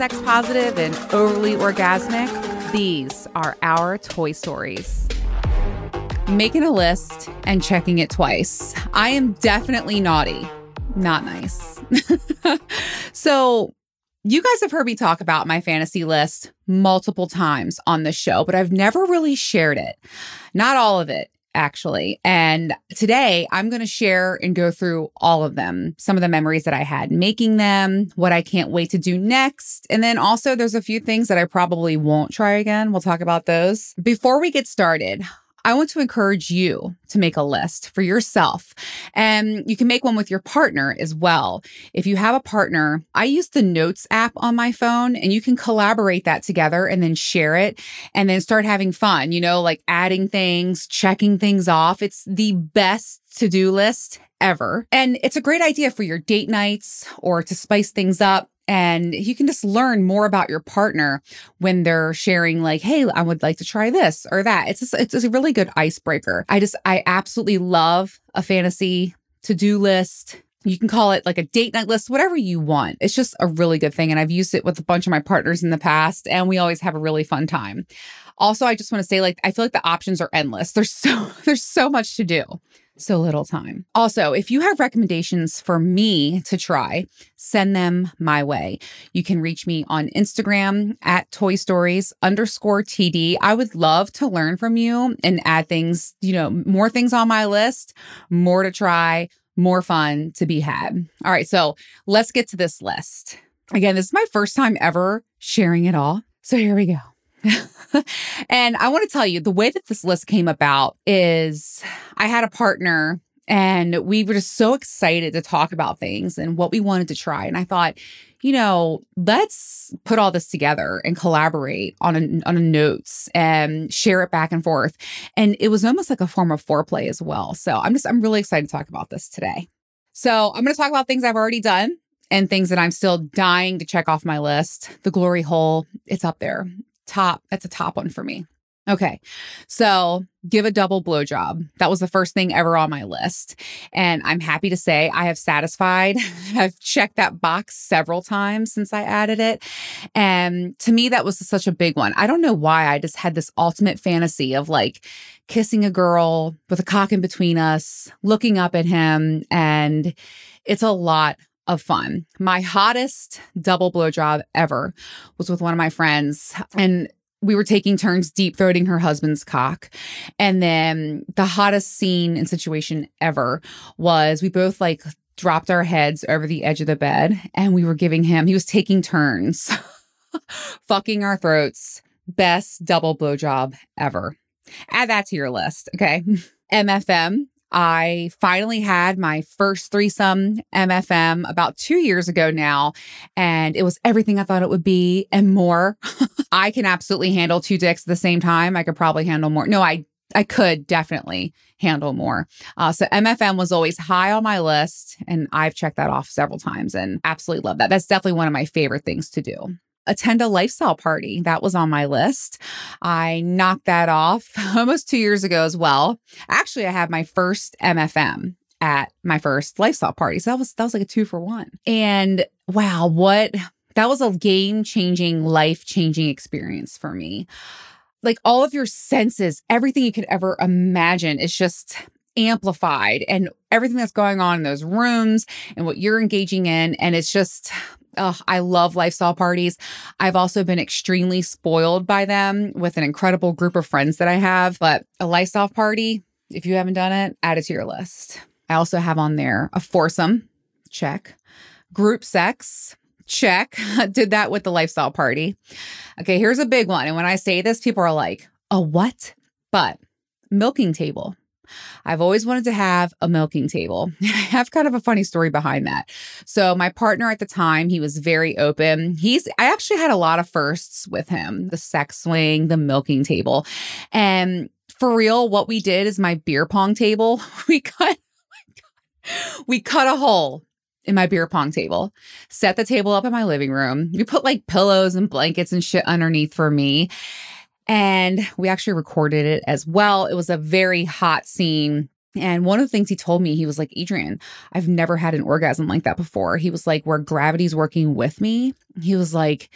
sex 0.00 0.18
positive 0.22 0.78
and 0.78 0.94
overly 1.12 1.52
orgasmic, 1.56 2.72
these 2.72 3.28
are 3.34 3.54
our 3.60 3.98
toy 3.98 4.32
stories. 4.32 5.06
Making 6.26 6.62
a 6.62 6.70
list 6.70 7.28
and 7.44 7.62
checking 7.62 7.98
it 7.98 8.08
twice. 8.08 8.74
I 8.94 9.10
am 9.10 9.32
definitely 9.32 10.00
naughty, 10.00 10.48
not 10.96 11.26
nice. 11.26 11.82
so, 13.12 13.74
you 14.24 14.40
guys 14.40 14.62
have 14.62 14.70
heard 14.70 14.86
me 14.86 14.94
talk 14.94 15.20
about 15.20 15.46
my 15.46 15.60
fantasy 15.60 16.06
list 16.06 16.50
multiple 16.66 17.26
times 17.26 17.78
on 17.86 18.04
the 18.04 18.12
show, 18.12 18.42
but 18.42 18.54
I've 18.54 18.72
never 18.72 19.04
really 19.04 19.34
shared 19.34 19.76
it. 19.76 19.96
Not 20.54 20.78
all 20.78 20.98
of 20.98 21.10
it 21.10 21.30
actually. 21.54 22.20
And 22.24 22.74
today 22.94 23.46
I'm 23.52 23.70
going 23.70 23.80
to 23.80 23.86
share 23.86 24.38
and 24.42 24.54
go 24.54 24.70
through 24.70 25.10
all 25.16 25.44
of 25.44 25.54
them, 25.54 25.94
some 25.98 26.16
of 26.16 26.20
the 26.20 26.28
memories 26.28 26.64
that 26.64 26.74
I 26.74 26.82
had 26.82 27.10
making 27.10 27.56
them, 27.56 28.10
what 28.16 28.32
I 28.32 28.42
can't 28.42 28.70
wait 28.70 28.90
to 28.90 28.98
do 28.98 29.18
next. 29.18 29.86
And 29.90 30.02
then 30.02 30.18
also, 30.18 30.54
there's 30.54 30.74
a 30.74 30.82
few 30.82 31.00
things 31.00 31.28
that 31.28 31.38
I 31.38 31.44
probably 31.44 31.96
won't 31.96 32.32
try 32.32 32.52
again. 32.52 32.92
We'll 32.92 33.00
talk 33.00 33.20
about 33.20 33.46
those. 33.46 33.94
Before 34.02 34.40
we 34.40 34.50
get 34.50 34.66
started, 34.66 35.22
I 35.64 35.74
want 35.74 35.90
to 35.90 36.00
encourage 36.00 36.50
you 36.50 36.94
to 37.08 37.18
make 37.18 37.36
a 37.36 37.42
list 37.42 37.90
for 37.90 38.02
yourself. 38.02 38.74
And 39.14 39.64
you 39.66 39.76
can 39.76 39.86
make 39.86 40.04
one 40.04 40.16
with 40.16 40.30
your 40.30 40.40
partner 40.40 40.96
as 40.98 41.14
well. 41.14 41.62
If 41.92 42.06
you 42.06 42.16
have 42.16 42.34
a 42.34 42.40
partner, 42.40 43.02
I 43.14 43.24
use 43.24 43.48
the 43.48 43.62
Notes 43.62 44.06
app 44.10 44.32
on 44.36 44.56
my 44.56 44.72
phone 44.72 45.16
and 45.16 45.32
you 45.32 45.40
can 45.40 45.56
collaborate 45.56 46.24
that 46.24 46.42
together 46.42 46.86
and 46.86 47.02
then 47.02 47.14
share 47.14 47.56
it 47.56 47.80
and 48.14 48.28
then 48.28 48.40
start 48.40 48.64
having 48.64 48.92
fun, 48.92 49.32
you 49.32 49.40
know, 49.40 49.60
like 49.60 49.82
adding 49.88 50.28
things, 50.28 50.86
checking 50.86 51.38
things 51.38 51.68
off. 51.68 52.02
It's 52.02 52.24
the 52.26 52.52
best 52.52 53.20
to 53.36 53.48
do 53.48 53.70
list 53.70 54.20
ever. 54.40 54.86
And 54.90 55.18
it's 55.22 55.36
a 55.36 55.40
great 55.40 55.62
idea 55.62 55.90
for 55.90 56.02
your 56.02 56.18
date 56.18 56.48
nights 56.48 57.06
or 57.18 57.42
to 57.42 57.54
spice 57.54 57.90
things 57.90 58.20
up. 58.20 58.49
And 58.68 59.14
you 59.14 59.34
can 59.34 59.46
just 59.46 59.64
learn 59.64 60.04
more 60.04 60.26
about 60.26 60.48
your 60.48 60.60
partner 60.60 61.22
when 61.58 61.82
they're 61.82 62.14
sharing, 62.14 62.62
like, 62.62 62.82
hey, 62.82 63.04
I 63.08 63.22
would 63.22 63.42
like 63.42 63.58
to 63.58 63.64
try 63.64 63.90
this 63.90 64.26
or 64.30 64.42
that. 64.42 64.68
It's 64.68 64.80
just, 64.80 64.94
it's 64.94 65.24
a 65.24 65.30
really 65.30 65.52
good 65.52 65.70
icebreaker. 65.74 66.44
I 66.48 66.60
just, 66.60 66.76
I 66.84 67.02
absolutely 67.04 67.58
love 67.58 68.20
a 68.34 68.42
fantasy 68.42 69.14
to 69.42 69.54
do 69.54 69.78
list. 69.78 70.42
You 70.64 70.78
can 70.78 70.88
call 70.88 71.12
it 71.12 71.24
like 71.26 71.38
a 71.38 71.42
date 71.42 71.74
night 71.74 71.88
list, 71.88 72.10
whatever 72.10 72.36
you 72.36 72.60
want. 72.60 72.98
It's 73.00 73.14
just 73.14 73.34
a 73.40 73.46
really 73.46 73.78
good 73.78 73.94
thing. 73.94 74.10
And 74.10 74.20
I've 74.20 74.30
used 74.30 74.54
it 74.54 74.64
with 74.64 74.78
a 74.78 74.84
bunch 74.84 75.06
of 75.06 75.10
my 75.10 75.20
partners 75.20 75.62
in 75.62 75.70
the 75.70 75.78
past, 75.78 76.28
and 76.28 76.46
we 76.46 76.58
always 76.58 76.82
have 76.82 76.94
a 76.94 77.00
really 77.00 77.24
fun 77.24 77.46
time. 77.46 77.86
Also, 78.38 78.66
I 78.66 78.74
just 78.74 78.92
want 78.92 79.02
to 79.02 79.08
say, 79.08 79.20
like, 79.20 79.38
I 79.42 79.50
feel 79.50 79.64
like 79.64 79.72
the 79.72 79.86
options 79.86 80.20
are 80.20 80.30
endless. 80.32 80.72
There's 80.72 80.90
so, 80.90 81.30
there's 81.44 81.64
so 81.64 81.90
much 81.90 82.16
to 82.16 82.24
do 82.24 82.44
so 83.00 83.18
little 83.18 83.44
time. 83.44 83.86
Also, 83.94 84.32
if 84.32 84.50
you 84.50 84.60
have 84.60 84.80
recommendations 84.80 85.60
for 85.60 85.78
me 85.78 86.40
to 86.42 86.56
try, 86.56 87.06
send 87.36 87.74
them 87.74 88.10
my 88.18 88.44
way. 88.44 88.78
You 89.12 89.22
can 89.22 89.40
reach 89.40 89.66
me 89.66 89.84
on 89.88 90.08
Instagram 90.08 90.96
at 91.02 91.30
Toy 91.30 91.54
Stories 91.54 92.12
underscore 92.22 92.82
TD. 92.82 93.36
I 93.40 93.54
would 93.54 93.74
love 93.74 94.12
to 94.14 94.26
learn 94.26 94.56
from 94.56 94.76
you 94.76 95.16
and 95.24 95.40
add 95.44 95.68
things, 95.68 96.14
you 96.20 96.32
know, 96.32 96.50
more 96.50 96.90
things 96.90 97.12
on 97.12 97.28
my 97.28 97.46
list, 97.46 97.94
more 98.28 98.62
to 98.62 98.70
try, 98.70 99.28
more 99.56 99.82
fun 99.82 100.32
to 100.36 100.46
be 100.46 100.60
had. 100.60 101.06
All 101.24 101.32
right, 101.32 101.48
so 101.48 101.76
let's 102.06 102.32
get 102.32 102.48
to 102.48 102.56
this 102.56 102.80
list. 102.82 103.38
Again, 103.72 103.94
this 103.94 104.06
is 104.06 104.12
my 104.12 104.24
first 104.32 104.56
time 104.56 104.76
ever 104.80 105.24
sharing 105.38 105.84
it 105.84 105.94
all. 105.94 106.22
So 106.42 106.56
here 106.56 106.74
we 106.74 106.86
go. 106.86 106.98
and 108.48 108.76
I 108.76 108.88
want 108.88 109.08
to 109.08 109.12
tell 109.12 109.26
you 109.26 109.40
the 109.40 109.50
way 109.50 109.70
that 109.70 109.86
this 109.86 110.04
list 110.04 110.26
came 110.26 110.48
about 110.48 110.96
is 111.06 111.82
I 112.16 112.26
had 112.26 112.44
a 112.44 112.50
partner 112.50 113.20
and 113.48 114.06
we 114.06 114.22
were 114.22 114.34
just 114.34 114.56
so 114.56 114.74
excited 114.74 115.32
to 115.32 115.42
talk 115.42 115.72
about 115.72 115.98
things 115.98 116.38
and 116.38 116.56
what 116.56 116.70
we 116.70 116.78
wanted 116.78 117.08
to 117.08 117.16
try. 117.16 117.46
And 117.46 117.56
I 117.56 117.64
thought, 117.64 117.98
you 118.42 118.52
know, 118.52 119.00
let's 119.16 119.92
put 120.04 120.20
all 120.20 120.30
this 120.30 120.46
together 120.46 121.02
and 121.04 121.16
collaborate 121.16 121.96
on 122.00 122.16
a, 122.16 122.48
on 122.48 122.56
a 122.56 122.60
notes 122.60 123.28
and 123.34 123.92
share 123.92 124.22
it 124.22 124.30
back 124.30 124.52
and 124.52 124.62
forth. 124.62 124.96
And 125.36 125.56
it 125.58 125.68
was 125.68 125.84
almost 125.84 126.10
like 126.10 126.20
a 126.20 126.28
form 126.28 126.52
of 126.52 126.64
foreplay 126.64 127.08
as 127.08 127.20
well. 127.20 127.54
So 127.54 127.76
I'm 127.76 127.92
just, 127.92 128.06
I'm 128.06 128.20
really 128.20 128.38
excited 128.38 128.68
to 128.68 128.72
talk 128.72 128.88
about 128.88 129.10
this 129.10 129.28
today. 129.28 129.68
So 130.12 130.52
I'm 130.54 130.62
going 130.62 130.74
to 130.74 130.80
talk 130.80 130.90
about 130.90 131.08
things 131.08 131.24
I've 131.24 131.34
already 131.34 131.60
done 131.60 131.96
and 132.30 132.48
things 132.48 132.68
that 132.68 132.78
I'm 132.78 132.92
still 132.92 133.18
dying 133.18 133.80
to 133.80 133.84
check 133.84 134.08
off 134.08 134.24
my 134.24 134.38
list. 134.38 134.90
The 135.02 135.10
glory 135.10 135.42
hole, 135.42 135.86
it's 136.06 136.24
up 136.24 136.38
there 136.38 136.68
top. 137.10 137.42
That's 137.50 137.64
a 137.64 137.68
top 137.68 137.96
one 137.96 138.08
for 138.08 138.24
me. 138.24 138.46
Okay. 138.88 139.20
So 139.68 140.24
give 140.48 140.64
a 140.64 140.70
double 140.70 141.02
blowjob. 141.02 141.68
That 141.78 141.90
was 141.90 142.00
the 142.00 142.08
first 142.08 142.32
thing 142.34 142.52
ever 142.52 142.76
on 142.76 142.90
my 142.90 143.04
list. 143.04 143.60
And 143.92 144.22
I'm 144.24 144.40
happy 144.40 144.70
to 144.70 144.76
say 144.76 145.10
I 145.14 145.26
have 145.26 145.38
satisfied. 145.38 146.16
I've 146.56 146.78
checked 146.80 147.16
that 147.16 147.40
box 147.40 147.76
several 147.76 148.22
times 148.22 148.72
since 148.72 148.92
I 148.92 149.02
added 149.02 149.38
it. 149.38 149.62
And 150.14 150.78
to 150.80 150.92
me, 150.92 151.08
that 151.10 151.24
was 151.24 151.38
such 151.38 151.66
a 151.66 151.72
big 151.72 151.96
one. 151.96 152.14
I 152.16 152.26
don't 152.26 152.40
know 152.40 152.54
why 152.54 152.88
I 152.88 152.98
just 152.98 153.16
had 153.16 153.34
this 153.34 153.52
ultimate 153.56 154.00
fantasy 154.00 154.56
of 154.56 154.68
like 154.68 155.06
kissing 155.46 155.84
a 155.84 155.90
girl 155.90 156.56
with 156.68 156.80
a 156.80 156.84
cock 156.84 157.12
in 157.12 157.20
between 157.20 157.58
us, 157.58 158.10
looking 158.22 158.58
up 158.58 158.74
at 158.74 158.86
him. 158.86 159.44
And 159.50 160.14
it's 160.64 160.82
a 160.82 160.90
lot 160.90 161.36
of 161.70 161.80
fun. 161.80 162.26
My 162.40 162.60
hottest 162.60 163.40
double 163.60 163.92
blowjob 163.92 164.42
ever 164.56 164.92
was 165.38 165.48
with 165.48 165.60
one 165.60 165.72
of 165.72 165.78
my 165.78 165.88
friends. 165.88 166.52
And 166.76 167.08
we 167.42 167.54
were 167.54 167.64
taking 167.64 167.96
turns 167.96 168.32
deep 168.32 168.56
throating 168.56 168.88
her 168.88 168.98
husband's 168.98 169.44
cock. 169.44 169.88
And 170.38 170.60
then 170.60 171.24
the 171.36 171.46
hottest 171.46 171.96
scene 171.96 172.36
and 172.36 172.48
situation 172.48 173.08
ever 173.20 173.62
was 173.98 174.42
we 174.42 174.48
both 174.48 174.80
like 174.80 175.02
dropped 175.36 175.70
our 175.70 175.84
heads 175.84 176.24
over 176.28 176.48
the 176.48 176.64
edge 176.64 176.80
of 176.80 176.88
the 176.88 176.96
bed 176.96 177.40
and 177.54 177.72
we 177.72 177.84
were 177.84 177.94
giving 177.94 178.24
him, 178.24 178.48
he 178.48 178.52
was 178.52 178.66
taking 178.66 179.00
turns, 179.00 179.70
fucking 180.88 181.22
our 181.22 181.36
throats. 181.36 182.02
Best 182.26 182.84
double 182.84 183.16
blowjob 183.16 183.74
ever. 183.96 184.36
Add 184.90 185.08
that 185.08 185.26
to 185.26 185.36
your 185.36 185.50
list. 185.50 185.88
Okay. 185.94 186.24
MFM 186.72 187.46
I 187.72 188.30
finally 188.40 188.80
had 188.80 189.18
my 189.18 189.42
first 189.42 189.90
threesome 189.92 190.60
MFM 190.74 191.48
about 191.48 191.76
two 191.76 191.96
years 191.96 192.28
ago 192.28 192.50
now, 192.50 192.92
and 193.36 193.76
it 193.76 193.82
was 193.82 193.98
everything 194.04 194.38
I 194.38 194.44
thought 194.44 194.62
it 194.62 194.70
would 194.70 194.84
be 194.84 195.26
and 195.30 195.54
more. 195.54 195.96
I 196.52 196.70
can 196.70 196.86
absolutely 196.86 197.32
handle 197.32 197.60
two 197.60 197.78
dicks 197.78 198.02
at 198.02 198.08
the 198.08 198.16
same 198.16 198.40
time. 198.40 198.76
I 198.76 198.82
could 198.82 198.96
probably 198.96 199.24
handle 199.24 199.50
more. 199.50 199.66
No, 199.66 199.82
I 199.82 200.04
I 200.34 200.44
could 200.44 200.86
definitely 200.86 201.52
handle 201.80 202.12
more. 202.12 202.46
Uh, 202.76 202.92
so 202.92 203.06
MFM 203.06 203.56
was 203.56 203.72
always 203.72 203.98
high 203.98 204.30
on 204.30 204.44
my 204.44 204.60
list, 204.60 205.16
and 205.26 205.48
I've 205.52 205.74
checked 205.74 205.96
that 205.96 206.10
off 206.10 206.28
several 206.28 206.58
times 206.58 206.94
and 206.94 207.20
absolutely 207.24 207.68
love 207.68 207.78
that. 207.78 207.90
That's 207.90 208.06
definitely 208.06 208.34
one 208.34 208.46
of 208.46 208.52
my 208.52 208.64
favorite 208.64 209.04
things 209.04 209.28
to 209.30 209.42
do 209.42 209.76
attend 210.06 210.40
a 210.40 210.48
lifestyle 210.48 210.96
party. 210.96 211.40
That 211.40 211.62
was 211.62 211.74
on 211.74 211.90
my 211.90 212.06
list. 212.06 212.60
I 213.02 213.42
knocked 213.42 213.84
that 213.86 214.08
off 214.08 214.48
almost 214.76 215.08
two 215.08 215.18
years 215.18 215.44
ago 215.44 215.64
as 215.64 215.76
well. 215.76 216.18
Actually, 216.48 216.86
I 216.86 216.90
had 216.90 217.10
my 217.10 217.22
first 217.22 217.76
MFM 217.82 218.54
at 218.80 219.12
my 219.22 219.38
first 219.38 219.78
lifestyle 219.78 220.12
party. 220.12 220.38
So 220.38 220.50
that 220.50 220.58
was 220.58 220.72
that 220.74 220.84
was 220.84 220.94
like 220.94 221.02
a 221.02 221.06
two 221.06 221.24
for 221.24 221.40
one. 221.40 221.70
And 221.86 222.46
wow, 222.66 223.06
what 223.06 223.54
that 223.96 224.08
was 224.08 224.20
a 224.20 224.30
game-changing, 224.30 225.44
life-changing 225.44 226.28
experience 226.28 226.96
for 226.96 227.12
me. 227.12 227.46
Like 228.22 228.38
all 228.44 228.62
of 228.62 228.72
your 228.72 228.86
senses, 228.86 229.62
everything 229.68 230.04
you 230.04 230.12
could 230.12 230.26
ever 230.28 230.56
imagine 230.60 231.38
is 231.38 231.54
just 231.54 231.96
amplified 232.36 233.24
and 233.28 233.50
everything 233.70 233.96
that's 233.96 234.12
going 234.12 234.40
on 234.40 234.58
in 234.58 234.62
those 234.62 234.84
rooms 234.84 235.46
and 235.76 235.84
what 235.84 235.98
you're 235.98 236.20
engaging 236.20 236.66
in 236.66 236.94
and 236.94 237.14
it's 237.14 237.32
just 237.32 237.72
Oh, 238.16 238.36
I 238.48 238.58
love 238.58 238.96
lifestyle 238.96 239.34
parties. 239.34 239.78
I've 240.18 240.36
also 240.36 240.64
been 240.64 240.78
extremely 240.78 241.42
spoiled 241.42 242.06
by 242.06 242.24
them 242.24 242.72
with 242.74 242.96
an 242.96 243.04
incredible 243.04 243.52
group 243.52 243.76
of 243.76 243.86
friends 243.86 244.16
that 244.16 244.28
I 244.28 244.34
have. 244.34 244.78
But 244.78 245.06
a 245.20 245.26
lifestyle 245.26 245.68
party, 245.68 246.24
if 246.50 246.66
you 246.66 246.74
haven't 246.74 246.94
done 246.94 247.12
it, 247.12 247.36
add 247.42 247.58
it 247.58 247.62
to 247.62 247.72
your 247.72 247.84
list. 247.84 248.40
I 248.68 248.74
also 248.74 248.98
have 248.98 249.18
on 249.18 249.36
there 249.36 249.70
a 249.72 249.80
foursome, 249.80 250.48
check. 250.90 251.34
Group 251.92 252.24
sex, 252.24 252.96
check. 253.26 253.78
Did 254.10 254.30
that 254.30 254.50
with 254.50 254.64
the 254.64 254.72
lifestyle 254.72 255.10
party. 255.10 255.56
Okay, 256.20 256.38
here's 256.38 256.58
a 256.58 256.66
big 256.66 256.88
one. 256.88 257.06
And 257.06 257.16
when 257.16 257.26
I 257.26 257.36
say 257.36 257.62
this, 257.62 257.80
people 257.80 258.02
are 258.02 258.12
like, 258.12 258.48
a 258.70 258.80
what? 258.80 259.34
But 259.72 259.98
milking 260.50 260.92
table. 260.92 261.36
I've 262.04 262.20
always 262.20 262.46
wanted 262.46 262.64
to 262.64 262.72
have 262.72 263.12
a 263.20 263.28
milking 263.28 263.68
table. 263.68 264.10
I 264.22 264.26
have 264.26 264.70
kind 264.70 264.86
of 264.86 264.94
a 264.94 265.00
funny 265.00 265.24
story 265.24 265.50
behind 265.50 265.86
that. 265.86 266.10
So, 266.44 266.74
my 266.74 266.90
partner 266.90 267.30
at 267.30 267.38
the 267.38 267.46
time, 267.46 267.88
he 267.88 268.00
was 268.00 268.18
very 268.18 268.56
open. 268.58 269.16
He's, 269.16 269.48
I 269.58 269.72
actually 269.72 269.98
had 269.98 270.10
a 270.10 270.16
lot 270.16 270.38
of 270.38 270.48
firsts 270.48 271.06
with 271.08 271.28
him 271.28 271.68
the 271.68 271.76
sex 271.76 272.18
swing, 272.18 272.68
the 272.68 272.76
milking 272.76 273.24
table. 273.24 273.66
And 274.12 274.70
for 274.98 275.14
real, 275.14 275.48
what 275.48 275.68
we 275.68 275.80
did 275.80 276.06
is 276.06 276.18
my 276.18 276.34
beer 276.34 276.66
pong 276.66 276.94
table, 276.94 277.40
we 277.68 277.80
cut, 277.80 278.18
oh 278.18 279.62
we 279.66 279.80
cut 279.80 280.06
a 280.06 280.16
hole 280.16 280.64
in 281.04 281.14
my 281.14 281.26
beer 281.26 281.46
pong 281.46 281.70
table, 281.70 282.12
set 282.48 282.76
the 282.76 282.84
table 282.84 283.12
up 283.12 283.24
in 283.24 283.32
my 283.32 283.44
living 283.44 283.72
room. 283.72 284.10
We 284.12 284.24
put 284.24 284.44
like 284.44 284.66
pillows 284.66 285.14
and 285.14 285.30
blankets 285.30 285.72
and 285.72 285.82
shit 285.82 286.04
underneath 286.04 286.54
for 286.54 286.70
me. 286.70 287.08
And 287.90 288.46
we 288.56 288.68
actually 288.68 288.92
recorded 288.92 289.46
it 289.46 289.64
as 289.66 289.84
well. 289.84 290.26
It 290.26 290.34
was 290.34 290.48
a 290.48 290.56
very 290.56 291.04
hot 291.04 291.44
scene. 291.44 292.08
And 292.36 292.64
one 292.64 292.78
of 292.78 292.84
the 292.84 292.88
things 292.88 293.08
he 293.08 293.16
told 293.16 293.42
me, 293.42 293.56
he 293.56 293.66
was 293.66 293.80
like, 293.80 293.92
Adrienne, 293.98 294.38
I've 294.72 294.86
never 294.86 295.16
had 295.16 295.34
an 295.34 295.40
orgasm 295.40 295.88
like 295.88 296.04
that 296.04 296.16
before. 296.16 296.56
He 296.56 296.70
was 296.70 296.86
like, 296.86 297.04
where 297.04 297.18
gravity's 297.18 297.74
working 297.74 298.14
with 298.14 298.40
me. 298.40 298.74
He 299.02 299.16
was 299.16 299.34
like, 299.34 299.70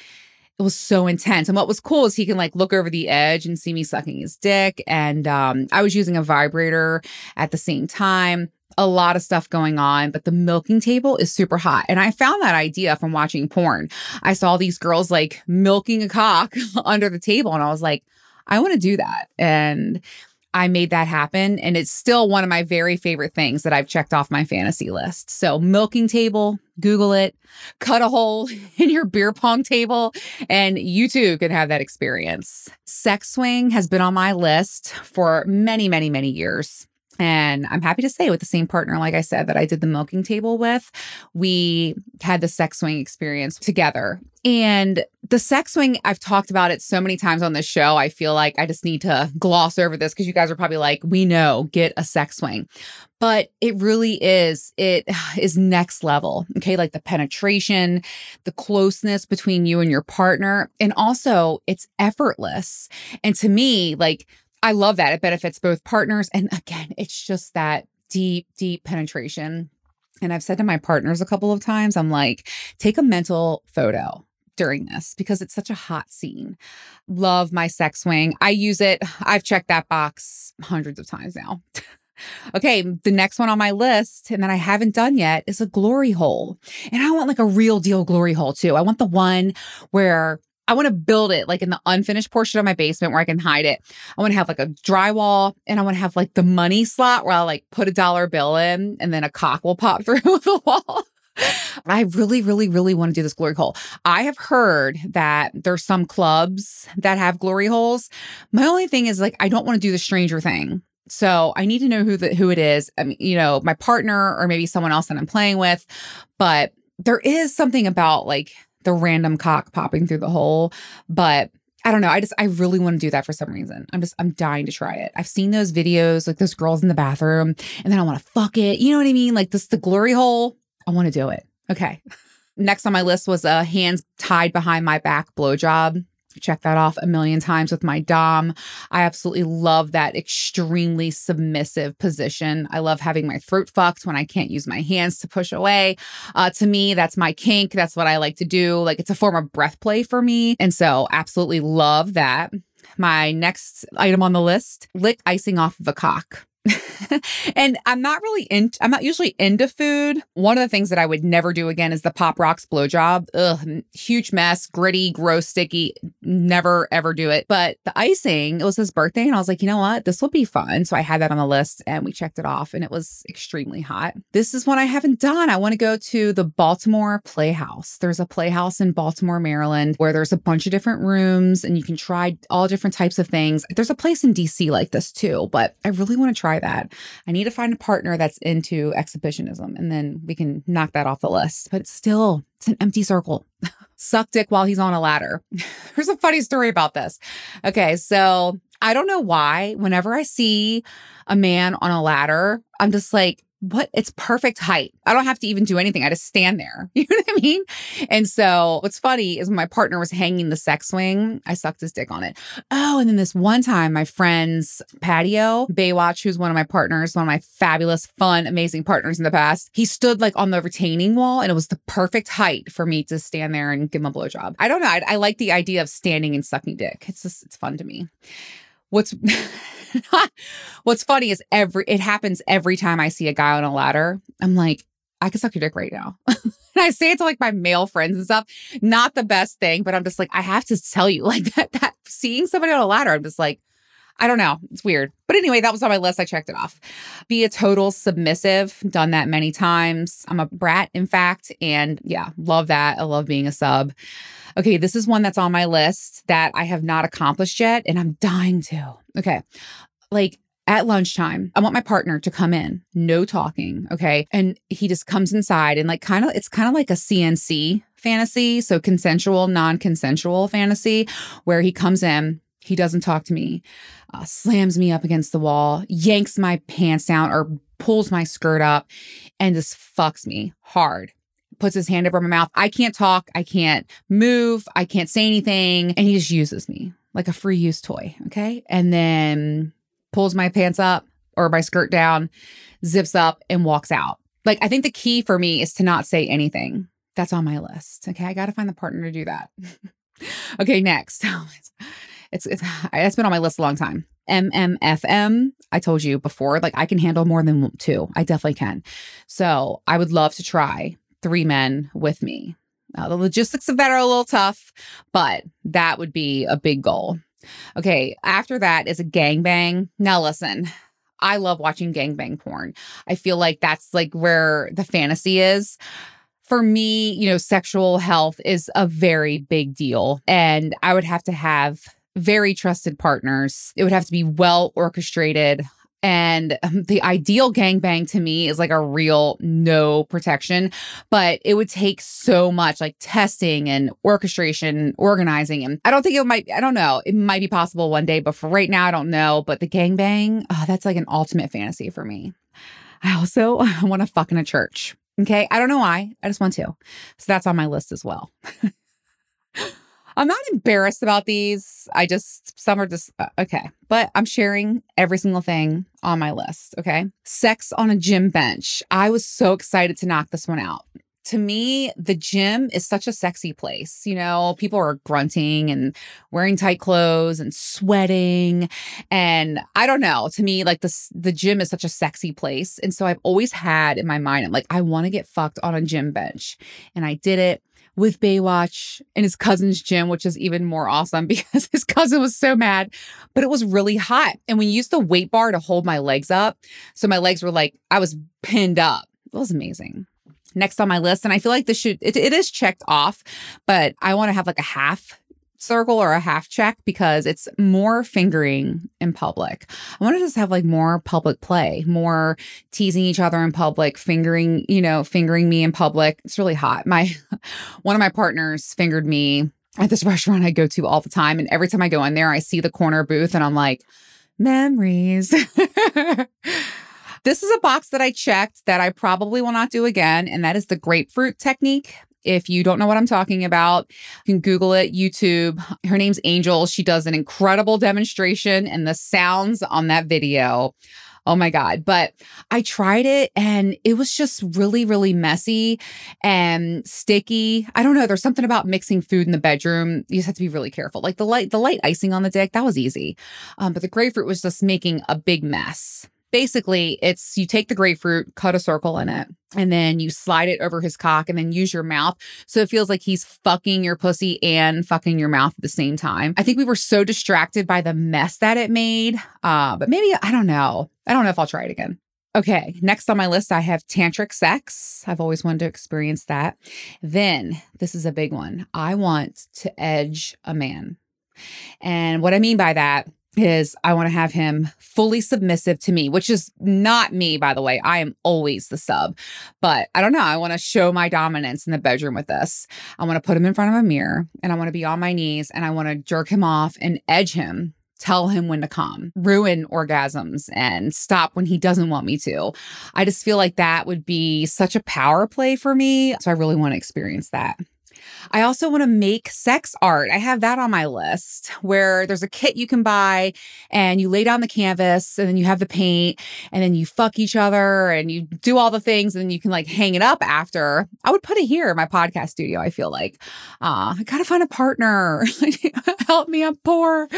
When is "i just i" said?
122.08-122.44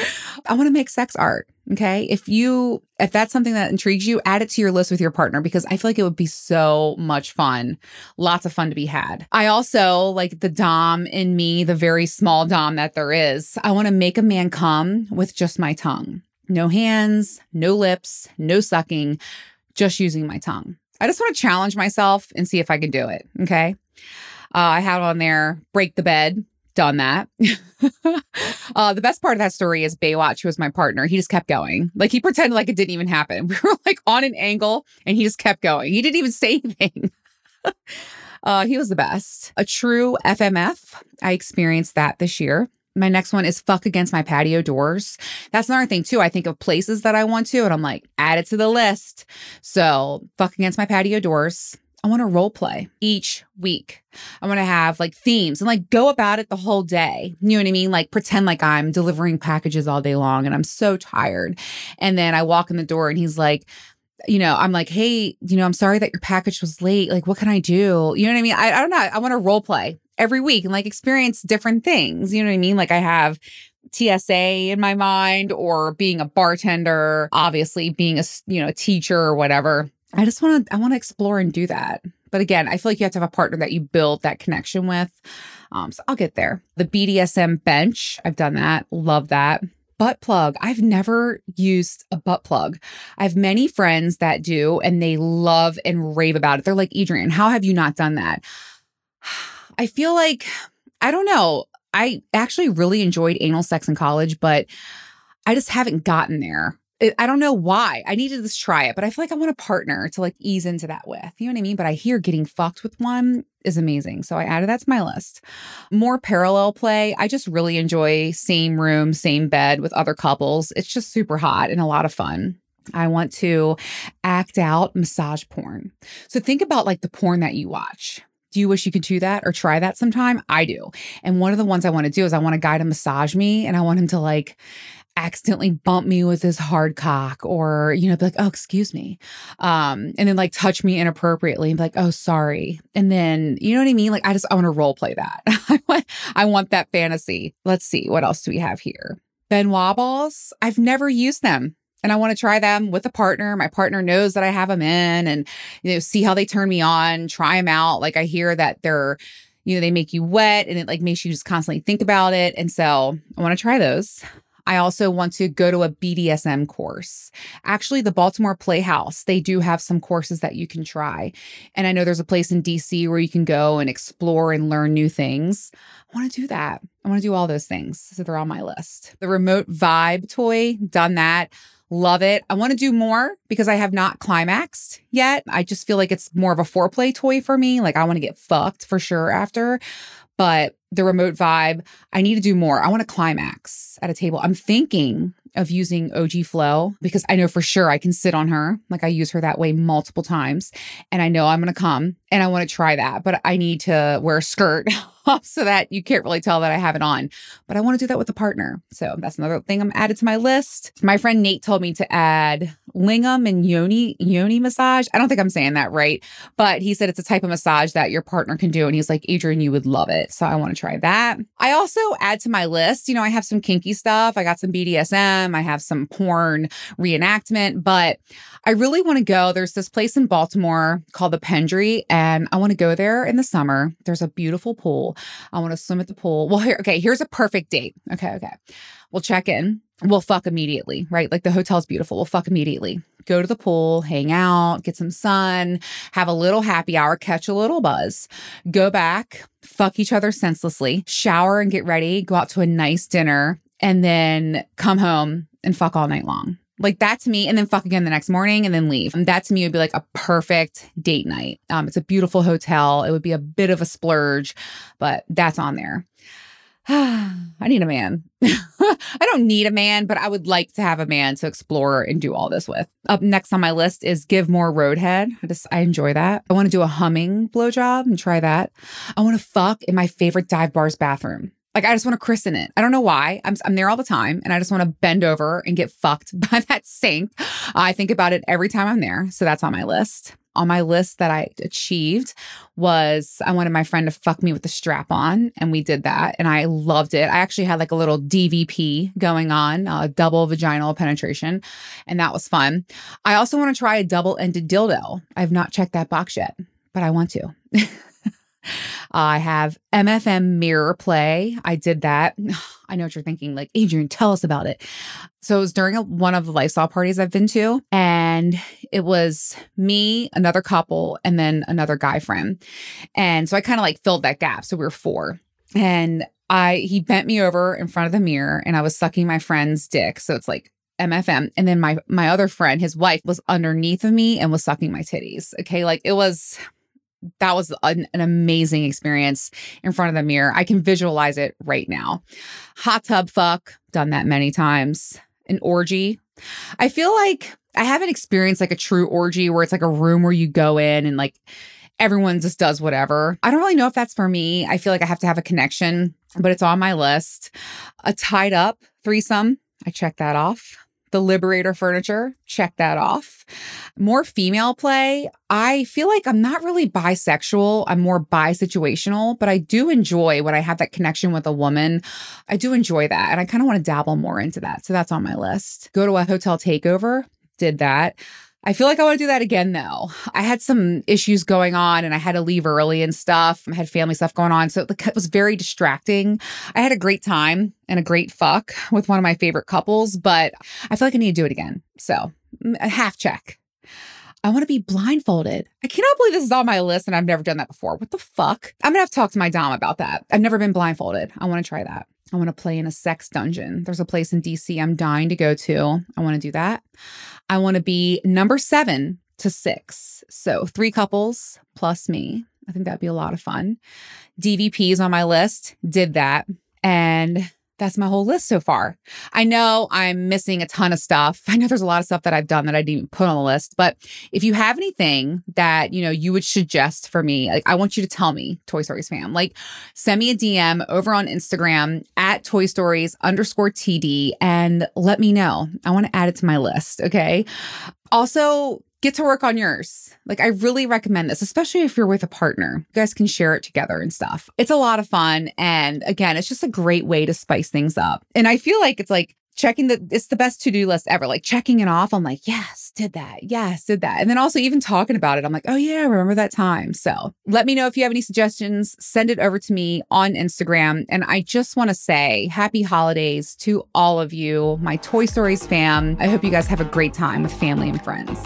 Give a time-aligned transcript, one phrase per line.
[0.44, 1.48] I want to make sex art.
[1.72, 2.04] Okay.
[2.04, 5.10] If you, if that's something that intrigues you, add it to your list with your
[5.10, 7.76] partner because I feel like it would be so much fun.
[8.16, 9.26] Lots of fun to be had.
[9.32, 13.58] I also like the Dom in me, the very small Dom that there is.
[13.64, 16.22] I want to make a man come with just my tongue.
[16.48, 19.18] No hands, no lips, no sucking,
[19.74, 20.76] just using my tongue.
[21.00, 23.28] I just want to challenge myself and see if I can do it.
[23.40, 23.74] Okay.
[24.54, 26.44] Uh, I had on there break the bed
[26.76, 27.28] done that.
[28.76, 31.06] uh, the best part of that story is Baywatch, who was my partner.
[31.06, 31.90] He just kept going.
[31.96, 33.48] Like he pretended like it didn't even happen.
[33.56, 35.92] We were like on an angle and he just kept going.
[35.92, 37.10] He didn't even say anything.
[38.42, 39.52] uh, he was the best.
[39.56, 41.02] A true FMF.
[41.22, 42.68] I experienced that this year.
[42.94, 45.18] My next one is fuck against my patio doors.
[45.52, 46.20] That's another thing too.
[46.20, 48.68] I think of places that I want to, and I'm like, add it to the
[48.68, 49.26] list.
[49.60, 51.76] So fuck against my patio doors.
[52.06, 54.04] I want to role play each week.
[54.40, 57.34] I want to have like themes and like go about it the whole day.
[57.40, 57.90] You know what I mean?
[57.90, 61.58] Like pretend like I'm delivering packages all day long and I'm so tired.
[61.98, 63.68] And then I walk in the door and he's like,
[64.28, 67.10] you know, I'm like, hey, you know, I'm sorry that your package was late.
[67.10, 68.14] Like, what can I do?
[68.16, 68.54] You know what I mean?
[68.54, 68.98] I, I don't know.
[68.98, 72.32] I want to role play every week and like experience different things.
[72.32, 72.76] You know what I mean?
[72.76, 73.40] Like, I have
[73.92, 79.34] TSA in my mind or being a bartender, obviously being a, you know, teacher or
[79.34, 79.90] whatever.
[80.16, 82.02] I just want to, I want to explore and do that.
[82.30, 84.38] But again, I feel like you have to have a partner that you build that
[84.38, 85.10] connection with.
[85.72, 86.62] Um, so I'll get there.
[86.76, 88.86] The BDSM bench, I've done that.
[88.90, 89.62] Love that
[89.98, 90.56] butt plug.
[90.60, 92.78] I've never used a butt plug.
[93.18, 96.64] I have many friends that do, and they love and rave about it.
[96.64, 98.44] They're like, Adrienne, how have you not done that?
[99.78, 100.46] I feel like,
[101.00, 101.66] I don't know.
[101.92, 104.66] I actually really enjoyed anal sex in college, but
[105.46, 106.78] I just haven't gotten there.
[107.18, 108.02] I don't know why.
[108.06, 110.34] I needed to try it, but I feel like I want a partner to like
[110.38, 111.30] ease into that with.
[111.36, 111.76] You know what I mean?
[111.76, 114.22] But I hear getting fucked with one is amazing.
[114.22, 115.42] So I added that to my list.
[115.90, 117.14] More parallel play.
[117.18, 120.72] I just really enjoy same room, same bed with other couples.
[120.74, 122.56] It's just super hot and a lot of fun.
[122.94, 123.76] I want to
[124.24, 125.92] act out massage porn.
[126.28, 128.22] So think about like the porn that you watch.
[128.52, 130.40] Do you wish you could do that or try that sometime?
[130.48, 130.90] I do.
[131.22, 132.84] And one of the ones I want to do is I want a guy to
[132.84, 134.56] massage me and I want him to like
[135.16, 139.18] accidentally bump me with his hard cock or you know be like oh excuse me
[139.58, 143.74] um and then like touch me inappropriately and be like oh sorry and then you
[143.74, 146.04] know what i mean like i just i want to role play that i want
[146.36, 149.18] i want that fantasy let's see what else do we have here
[149.48, 153.56] ben balls i've never used them and I want to try them with a partner.
[153.56, 155.48] My partner knows that I have them in and
[155.82, 158.00] you know see how they turn me on, try them out.
[158.00, 159.16] Like I hear that they're
[159.64, 162.32] you know they make you wet and it like makes you just constantly think about
[162.32, 162.54] it.
[162.56, 164.22] And so I want to try those.
[164.66, 167.30] I also want to go to a BDSM course.
[167.64, 171.32] Actually, the Baltimore Playhouse, they do have some courses that you can try.
[171.74, 174.68] And I know there's a place in DC where you can go and explore and
[174.68, 175.70] learn new things.
[176.12, 176.82] I want to do that.
[177.04, 178.00] I want to do all those things.
[178.00, 179.14] So they're on my list.
[179.20, 181.52] The remote vibe toy, done that.
[181.88, 182.42] Love it.
[182.50, 185.44] I want to do more because I have not climaxed yet.
[185.48, 187.80] I just feel like it's more of a foreplay toy for me.
[187.80, 189.78] Like I want to get fucked for sure after.
[190.36, 191.86] But the remote vibe.
[192.12, 192.82] I need to do more.
[192.82, 194.40] I want to climax at a table.
[194.42, 198.48] I'm thinking of using OG Flow because I know for sure I can sit on
[198.48, 198.78] her.
[198.90, 200.70] Like I use her that way multiple times.
[201.10, 203.56] And I know I'm going to come and I want to try that, but I
[203.56, 204.88] need to wear a skirt
[205.42, 207.30] so that you can't really tell that I have it on.
[207.66, 208.80] But I want to do that with a partner.
[208.92, 210.92] So that's another thing I'm added to my list.
[211.02, 215.06] My friend Nate told me to add lingam and yoni yoni massage.
[215.12, 216.22] I don't think I'm saying that right,
[216.56, 219.10] but he said it's a type of massage that your partner can do and he's
[219.10, 221.38] like, "Adrienne, you would love it." So I want to try that.
[221.58, 224.36] I also add to my list, you know, I have some kinky stuff.
[224.36, 228.18] I got some BDSM, I have some porn reenactment, but
[228.64, 229.52] I really want to go.
[229.52, 233.36] There's this place in Baltimore called the Pendry and I want to go there in
[233.36, 233.94] the summer.
[234.06, 235.18] There's a beautiful pool.
[235.52, 236.48] I want to swim at the pool.
[236.48, 237.94] Well, here, okay, here's a perfect date.
[238.10, 238.54] Okay, okay.
[239.10, 239.82] We'll check in.
[240.02, 241.30] We'll fuck immediately, right?
[241.30, 242.16] Like the hotel's beautiful.
[242.16, 243.02] We'll fuck immediately.
[243.26, 245.80] Go to the pool, hang out, get some sun,
[246.12, 248.28] have a little happy hour, catch a little buzz,
[248.70, 253.06] go back, fuck each other senselessly, shower and get ready, go out to a nice
[253.06, 256.56] dinner, and then come home and fuck all night long.
[256.78, 259.14] Like that to me, and then fuck again the next morning and then leave.
[259.14, 261.60] And that to me would be like a perfect date night.
[261.70, 263.04] Um, it's a beautiful hotel.
[263.04, 264.54] It would be a bit of a splurge,
[264.98, 266.06] but that's on there.
[266.88, 268.22] I need a man.
[268.42, 272.02] I don't need a man, but I would like to have a man to explore
[272.02, 272.86] and do all this with.
[273.08, 275.30] Up next on my list is give more roadhead.
[275.42, 276.44] I just I enjoy that.
[276.48, 278.70] I want to do a humming blowjob and try that.
[279.16, 281.50] I want to fuck in my favorite dive bar's bathroom.
[281.76, 282.72] Like I just want to christen it.
[282.74, 283.42] I don't know why.
[283.44, 285.90] I'm I'm there all the time and I just want to bend over and get
[285.90, 287.32] fucked by that sink.
[287.74, 289.28] I think about it every time I'm there.
[289.30, 290.36] So that's on my list.
[290.54, 292.32] On my list that I achieved
[292.76, 296.04] was I wanted my friend to fuck me with the strap on and we did
[296.04, 297.24] that and I loved it.
[297.24, 301.60] I actually had like a little DVP going on, uh, double vaginal penetration
[302.06, 302.86] and that was fun.
[303.22, 305.20] I also want to try a double-ended dildo.
[305.36, 306.56] I've not checked that box yet,
[306.94, 307.54] but I want to.
[309.10, 311.56] I have MFM Mirror Play.
[311.64, 312.36] I did that.
[312.88, 314.80] I know what you're thinking, like, Adrienne, tell us about it.
[315.42, 318.54] So it was during a, one of the lifestyle parties I've been to, and
[318.92, 322.62] it was me, another couple, and then another guy friend.
[323.14, 324.64] And so I kind of like filled that gap.
[324.64, 325.40] So we were four.
[325.74, 329.26] And I he bent me over in front of the mirror and I was sucking
[329.26, 330.20] my friend's dick.
[330.20, 331.50] So it's like MFM.
[331.56, 334.92] And then my my other friend, his wife, was underneath of me and was sucking
[334.92, 335.52] my titties.
[335.60, 335.84] Okay.
[335.84, 336.58] Like it was
[337.40, 339.50] that was an, an, amazing experience
[339.82, 340.52] in front of the mirror.
[340.54, 342.22] I can visualize it right now.
[342.78, 345.18] Hot tub fuck, done that many times.
[345.48, 346.18] An orgy.
[346.78, 350.22] I feel like I haven't experienced like a true orgy where it's like a room
[350.22, 351.36] where you go in and like
[351.98, 353.38] everyone just does whatever.
[353.42, 354.66] I don't really know if that's for me.
[354.66, 357.50] I feel like I have to have a connection, but it's on my list.
[358.04, 359.58] A tied up threesome.
[359.86, 360.85] I check that off
[361.16, 363.46] the Liberator furniture, check that off.
[363.98, 365.30] More female play.
[365.48, 367.84] I feel like I'm not really bisexual.
[367.86, 372.02] I'm more bisituational, but I do enjoy when I have that connection with a woman.
[372.50, 373.30] I do enjoy that.
[373.30, 374.84] And I kind of want to dabble more into that.
[374.84, 375.88] So that's on my list.
[375.94, 377.24] Go to a hotel takeover.
[377.56, 378.16] Did that.
[378.66, 380.10] I feel like I want to do that again though.
[380.34, 383.62] I had some issues going on and I had to leave early and stuff.
[383.70, 384.70] I had family stuff going on.
[384.70, 386.40] So it was very distracting.
[386.74, 390.16] I had a great time and a great fuck with one of my favorite couples,
[390.16, 390.52] but
[390.90, 391.80] I feel like I need to do it again.
[391.96, 392.32] So
[392.64, 393.60] mm, a half check.
[394.46, 395.66] I want to be blindfolded.
[395.82, 397.96] I cannot believe this is on my list and I've never done that before.
[397.96, 398.74] What the fuck?
[398.84, 400.24] I'm to have to talk to my Dom about that.
[400.30, 401.32] I've never been blindfolded.
[401.38, 402.06] I want to try that.
[402.32, 403.82] I want to play in a sex dungeon.
[403.82, 406.00] There's a place in DC I'm dying to go to.
[406.16, 406.84] I want to do that.
[407.50, 410.22] I want to be number seven to six.
[410.30, 412.44] So three couples plus me.
[412.68, 413.78] I think that'd be a lot of fun.
[414.40, 416.46] DVPs on my list, did that.
[416.84, 418.96] And that's my whole list so far.
[419.32, 421.42] I know I'm missing a ton of stuff.
[421.48, 423.28] I know there's a lot of stuff that I've done that I didn't even put
[423.28, 423.96] on the list, but
[424.32, 427.96] if you have anything that, you know, you would suggest for me, like I want
[427.96, 429.32] you to tell me, Toy Stories fam.
[429.32, 429.56] Like
[429.94, 435.32] send me a DM over on Instagram at Toy Stories underscore TD and let me
[435.32, 435.68] know.
[435.84, 437.00] I want to add it to my list.
[437.00, 437.44] Okay.
[438.12, 440.14] Also, get to work on yours.
[440.24, 442.86] Like, I really recommend this, especially if you're with a partner.
[442.88, 444.48] You guys can share it together and stuff.
[444.58, 445.50] It's a lot of fun.
[445.58, 448.24] And again, it's just a great way to spice things up.
[448.34, 451.26] And I feel like it's like checking the, it's the best to do list ever.
[451.26, 452.12] Like checking it off.
[452.12, 453.42] I'm like, yes, did that.
[453.42, 454.20] Yes, did that.
[454.20, 456.92] And then also even talking about it, I'm like, oh, yeah, remember that time.
[456.92, 458.96] So let me know if you have any suggestions.
[458.98, 461.06] Send it over to me on Instagram.
[461.08, 465.66] And I just want to say happy holidays to all of you, my Toy Stories
[465.66, 466.16] fam.
[466.20, 468.38] I hope you guys have a great time with family and friends.